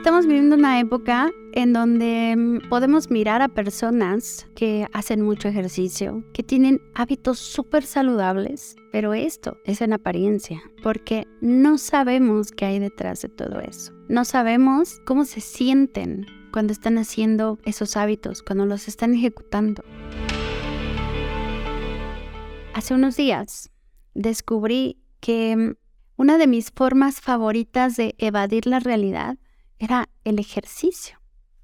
Estamos 0.00 0.24
viviendo 0.24 0.56
una 0.56 0.80
época 0.80 1.30
en 1.52 1.74
donde 1.74 2.34
mm, 2.34 2.70
podemos 2.70 3.10
mirar 3.10 3.42
a 3.42 3.48
personas 3.48 4.46
que 4.56 4.86
hacen 4.94 5.20
mucho 5.20 5.46
ejercicio, 5.46 6.24
que 6.32 6.42
tienen 6.42 6.80
hábitos 6.94 7.38
súper 7.38 7.84
saludables, 7.84 8.76
pero 8.92 9.12
esto 9.12 9.58
es 9.66 9.82
en 9.82 9.92
apariencia, 9.92 10.62
porque 10.82 11.26
no 11.42 11.76
sabemos 11.76 12.50
qué 12.50 12.64
hay 12.64 12.78
detrás 12.78 13.20
de 13.20 13.28
todo 13.28 13.60
eso. 13.60 13.92
No 14.08 14.24
sabemos 14.24 15.02
cómo 15.04 15.26
se 15.26 15.42
sienten 15.42 16.24
cuando 16.50 16.72
están 16.72 16.96
haciendo 16.96 17.58
esos 17.66 17.94
hábitos, 17.98 18.42
cuando 18.42 18.64
los 18.64 18.88
están 18.88 19.12
ejecutando. 19.12 19.84
Hace 22.72 22.94
unos 22.94 23.18
días 23.18 23.70
descubrí 24.14 24.96
que 25.20 25.54
mm, 25.54 25.74
una 26.16 26.38
de 26.38 26.46
mis 26.46 26.70
formas 26.70 27.20
favoritas 27.20 27.96
de 27.96 28.14
evadir 28.16 28.66
la 28.66 28.80
realidad 28.80 29.36
era 29.80 30.08
el 30.24 30.38
ejercicio. 30.38 31.18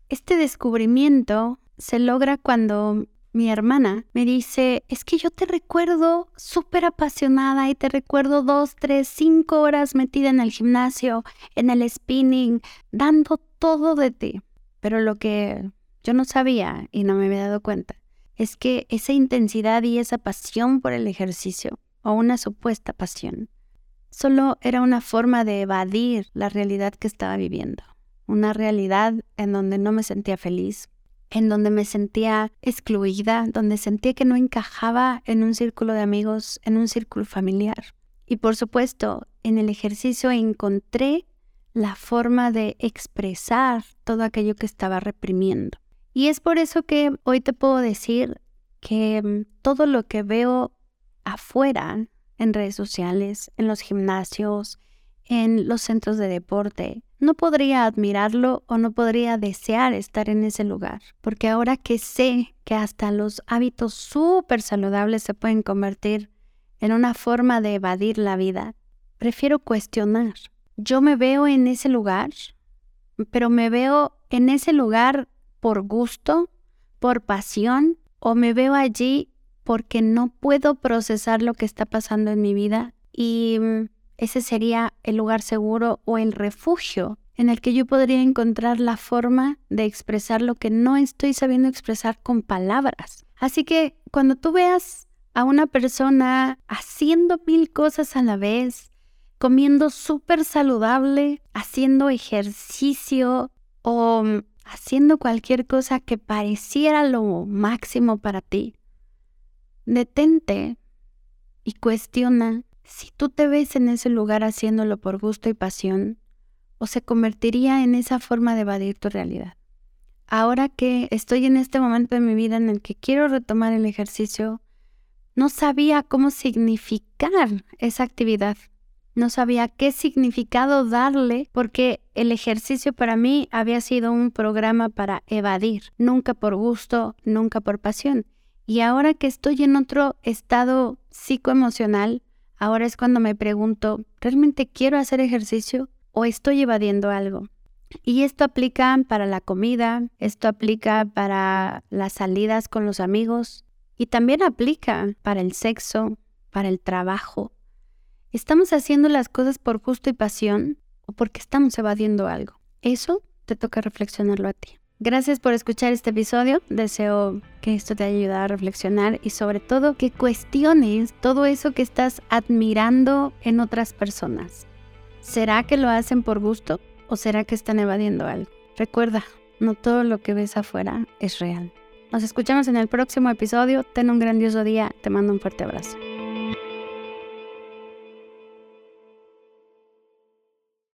Este 0.08 0.36
descubrimiento 0.36 1.60
se 1.78 1.98
logra 1.98 2.38
cuando 2.38 3.04
mi 3.32 3.50
hermana 3.50 4.06
me 4.14 4.24
dice, 4.24 4.84
es 4.88 5.04
que 5.04 5.18
yo 5.18 5.30
te 5.30 5.44
recuerdo 5.44 6.28
súper 6.36 6.86
apasionada 6.86 7.68
y 7.68 7.74
te 7.74 7.90
recuerdo 7.90 8.42
dos, 8.42 8.74
tres, 8.74 9.06
cinco 9.06 9.60
horas 9.60 9.94
metida 9.94 10.30
en 10.30 10.40
el 10.40 10.50
gimnasio, 10.50 11.22
en 11.54 11.68
el 11.68 11.88
spinning, 11.88 12.62
dando 12.90 13.36
todo 13.58 13.94
de 13.94 14.10
ti. 14.10 14.40
Pero 14.80 15.00
lo 15.00 15.16
que 15.16 15.70
yo 16.02 16.14
no 16.14 16.24
sabía 16.24 16.88
y 16.92 17.04
no 17.04 17.14
me 17.14 17.26
había 17.26 17.48
dado 17.48 17.60
cuenta 17.60 17.96
es 18.36 18.56
que 18.56 18.86
esa 18.88 19.12
intensidad 19.12 19.82
y 19.82 19.98
esa 19.98 20.16
pasión 20.16 20.80
por 20.80 20.94
el 20.94 21.06
ejercicio, 21.06 21.78
o 22.02 22.12
una 22.12 22.38
supuesta 22.38 22.94
pasión, 22.94 23.50
solo 24.10 24.56
era 24.62 24.80
una 24.80 25.02
forma 25.02 25.44
de 25.44 25.62
evadir 25.62 26.28
la 26.32 26.48
realidad 26.48 26.94
que 26.94 27.08
estaba 27.08 27.36
viviendo 27.36 27.82
una 28.26 28.52
realidad 28.52 29.14
en 29.36 29.52
donde 29.52 29.78
no 29.78 29.92
me 29.92 30.02
sentía 30.02 30.36
feliz, 30.36 30.88
en 31.30 31.48
donde 31.48 31.70
me 31.70 31.84
sentía 31.84 32.52
excluida, 32.62 33.46
donde 33.48 33.76
sentía 33.76 34.14
que 34.14 34.24
no 34.24 34.36
encajaba 34.36 35.22
en 35.24 35.42
un 35.42 35.54
círculo 35.54 35.92
de 35.92 36.00
amigos, 36.00 36.60
en 36.64 36.76
un 36.76 36.88
círculo 36.88 37.24
familiar. 37.24 37.94
Y 38.26 38.36
por 38.36 38.56
supuesto, 38.56 39.26
en 39.42 39.58
el 39.58 39.68
ejercicio 39.68 40.30
encontré 40.30 41.26
la 41.72 41.94
forma 41.94 42.50
de 42.50 42.76
expresar 42.78 43.84
todo 44.04 44.24
aquello 44.24 44.54
que 44.54 44.66
estaba 44.66 44.98
reprimiendo. 44.98 45.78
Y 46.12 46.28
es 46.28 46.40
por 46.40 46.58
eso 46.58 46.82
que 46.82 47.12
hoy 47.24 47.40
te 47.40 47.52
puedo 47.52 47.76
decir 47.76 48.40
que 48.80 49.20
mm, 49.22 49.52
todo 49.62 49.86
lo 49.86 50.06
que 50.06 50.22
veo 50.22 50.72
afuera, 51.24 52.08
en 52.38 52.54
redes 52.54 52.74
sociales, 52.74 53.50
en 53.56 53.66
los 53.66 53.80
gimnasios, 53.80 54.78
en 55.24 55.68
los 55.68 55.82
centros 55.82 56.16
de 56.16 56.28
deporte, 56.28 57.02
no 57.18 57.34
podría 57.34 57.86
admirarlo 57.86 58.62
o 58.66 58.78
no 58.78 58.92
podría 58.92 59.38
desear 59.38 59.92
estar 59.92 60.28
en 60.28 60.44
ese 60.44 60.64
lugar, 60.64 61.00
porque 61.20 61.48
ahora 61.48 61.76
que 61.76 61.98
sé 61.98 62.54
que 62.64 62.74
hasta 62.74 63.10
los 63.10 63.42
hábitos 63.46 63.94
súper 63.94 64.62
saludables 64.62 65.22
se 65.22 65.34
pueden 65.34 65.62
convertir 65.62 66.30
en 66.80 66.92
una 66.92 67.14
forma 67.14 67.60
de 67.60 67.74
evadir 67.74 68.18
la 68.18 68.36
vida, 68.36 68.74
prefiero 69.18 69.58
cuestionar. 69.58 70.34
Yo 70.76 71.00
me 71.00 71.16
veo 71.16 71.46
en 71.46 71.66
ese 71.66 71.88
lugar, 71.88 72.30
pero 73.30 73.48
me 73.48 73.70
veo 73.70 74.18
en 74.28 74.48
ese 74.48 74.72
lugar 74.72 75.28
por 75.60 75.82
gusto, 75.82 76.50
por 76.98 77.22
pasión, 77.22 77.98
o 78.18 78.34
me 78.34 78.52
veo 78.52 78.74
allí 78.74 79.30
porque 79.64 80.02
no 80.02 80.28
puedo 80.28 80.74
procesar 80.76 81.42
lo 81.42 81.54
que 81.54 81.64
está 81.64 81.86
pasando 81.86 82.30
en 82.30 82.42
mi 82.42 82.54
vida 82.54 82.94
y 83.12 83.58
mm, 83.60 83.88
ese 84.18 84.40
sería 84.40 84.94
el 85.02 85.16
lugar 85.16 85.42
seguro 85.42 86.00
o 86.04 86.18
el 86.18 86.32
refugio 86.32 87.18
en 87.34 87.50
el 87.50 87.60
que 87.60 87.74
yo 87.74 87.84
podría 87.84 88.22
encontrar 88.22 88.80
la 88.80 88.96
forma 88.96 89.58
de 89.68 89.84
expresar 89.84 90.40
lo 90.40 90.54
que 90.54 90.70
no 90.70 90.96
estoy 90.96 91.34
sabiendo 91.34 91.68
expresar 91.68 92.18
con 92.22 92.42
palabras. 92.42 93.26
Así 93.36 93.64
que 93.64 93.96
cuando 94.10 94.36
tú 94.36 94.52
veas 94.52 95.06
a 95.34 95.44
una 95.44 95.66
persona 95.66 96.58
haciendo 96.66 97.38
mil 97.46 97.70
cosas 97.70 98.16
a 98.16 98.22
la 98.22 98.38
vez, 98.38 98.90
comiendo 99.38 99.90
súper 99.90 100.44
saludable, 100.44 101.42
haciendo 101.52 102.08
ejercicio 102.08 103.50
o 103.82 104.24
haciendo 104.64 105.18
cualquier 105.18 105.66
cosa 105.66 106.00
que 106.00 106.16
pareciera 106.16 107.04
lo 107.04 107.44
máximo 107.44 108.16
para 108.16 108.40
ti, 108.40 108.76
detente 109.84 110.78
y 111.64 111.74
cuestiona 111.74 112.62
si 112.86 113.10
tú 113.16 113.28
te 113.28 113.48
ves 113.48 113.76
en 113.76 113.88
ese 113.88 114.08
lugar 114.08 114.44
haciéndolo 114.44 114.96
por 114.96 115.18
gusto 115.18 115.48
y 115.48 115.54
pasión, 115.54 116.18
o 116.78 116.86
se 116.86 117.02
convertiría 117.02 117.82
en 117.82 117.94
esa 117.94 118.18
forma 118.18 118.54
de 118.54 118.62
evadir 118.62 118.98
tu 118.98 119.08
realidad. 119.08 119.54
Ahora 120.28 120.68
que 120.68 121.08
estoy 121.10 121.46
en 121.46 121.56
este 121.56 121.80
momento 121.80 122.16
de 122.16 122.20
mi 122.20 122.34
vida 122.34 122.56
en 122.56 122.68
el 122.68 122.82
que 122.82 122.94
quiero 122.94 123.28
retomar 123.28 123.72
el 123.72 123.86
ejercicio, 123.86 124.60
no 125.34 125.48
sabía 125.48 126.02
cómo 126.02 126.30
significar 126.30 127.64
esa 127.78 128.02
actividad. 128.02 128.56
No 129.14 129.30
sabía 129.30 129.68
qué 129.68 129.92
significado 129.92 130.84
darle 130.84 131.48
porque 131.52 132.00
el 132.14 132.32
ejercicio 132.32 132.92
para 132.92 133.16
mí 133.16 133.48
había 133.50 133.80
sido 133.80 134.12
un 134.12 134.30
programa 134.30 134.88
para 134.90 135.22
evadir, 135.26 135.84
nunca 135.96 136.34
por 136.34 136.54
gusto, 136.54 137.16
nunca 137.24 137.60
por 137.60 137.78
pasión. 137.78 138.26
Y 138.66 138.80
ahora 138.80 139.14
que 139.14 139.26
estoy 139.26 139.62
en 139.62 139.76
otro 139.76 140.16
estado 140.22 140.98
psicoemocional, 141.10 142.22
Ahora 142.58 142.86
es 142.86 142.96
cuando 142.96 143.20
me 143.20 143.34
pregunto, 143.34 144.04
¿realmente 144.20 144.66
quiero 144.66 144.98
hacer 144.98 145.20
ejercicio 145.20 145.88
o 146.12 146.24
estoy 146.24 146.62
evadiendo 146.62 147.10
algo? 147.10 147.48
Y 148.02 148.22
esto 148.22 148.44
aplica 148.44 148.96
para 149.08 149.26
la 149.26 149.40
comida, 149.40 150.02
esto 150.18 150.48
aplica 150.48 151.04
para 151.04 151.84
las 151.90 152.14
salidas 152.14 152.68
con 152.68 152.86
los 152.86 153.00
amigos 153.00 153.64
y 153.96 154.06
también 154.06 154.42
aplica 154.42 155.08
para 155.22 155.40
el 155.40 155.52
sexo, 155.52 156.18
para 156.50 156.68
el 156.68 156.80
trabajo. 156.80 157.52
¿Estamos 158.32 158.72
haciendo 158.72 159.08
las 159.08 159.28
cosas 159.28 159.58
por 159.58 159.78
gusto 159.78 160.10
y 160.10 160.14
pasión 160.14 160.78
o 161.06 161.12
porque 161.12 161.40
estamos 161.40 161.78
evadiendo 161.78 162.26
algo? 162.26 162.60
Eso 162.82 163.22
te 163.44 163.56
toca 163.56 163.80
reflexionarlo 163.80 164.48
a 164.48 164.52
ti. 164.52 164.78
Gracias 164.98 165.40
por 165.40 165.52
escuchar 165.52 165.92
este 165.92 166.10
episodio. 166.10 166.62
Deseo 166.70 167.42
que 167.60 167.74
esto 167.74 167.94
te 167.94 168.04
ayude 168.04 168.32
a 168.32 168.48
reflexionar 168.48 169.20
y 169.22 169.30
sobre 169.30 169.60
todo 169.60 169.94
que 169.94 170.10
cuestiones 170.10 171.12
todo 171.20 171.44
eso 171.44 171.72
que 171.72 171.82
estás 171.82 172.22
admirando 172.30 173.34
en 173.42 173.60
otras 173.60 173.92
personas. 173.92 174.66
¿Será 175.20 175.64
que 175.64 175.76
lo 175.76 175.90
hacen 175.90 176.22
por 176.22 176.38
gusto 176.38 176.80
o 177.08 177.16
será 177.16 177.44
que 177.44 177.54
están 177.54 177.78
evadiendo 177.78 178.26
algo? 178.26 178.50
Recuerda, 178.78 179.22
no 179.60 179.74
todo 179.74 180.02
lo 180.02 180.18
que 180.18 180.32
ves 180.32 180.56
afuera 180.56 181.06
es 181.20 181.40
real. 181.40 181.72
Nos 182.10 182.22
escuchamos 182.22 182.66
en 182.68 182.76
el 182.76 182.88
próximo 182.88 183.28
episodio. 183.28 183.82
Ten 183.82 184.08
un 184.08 184.18
grandioso 184.18 184.64
día. 184.64 184.94
Te 185.02 185.10
mando 185.10 185.32
un 185.32 185.40
fuerte 185.40 185.64
abrazo. 185.64 185.98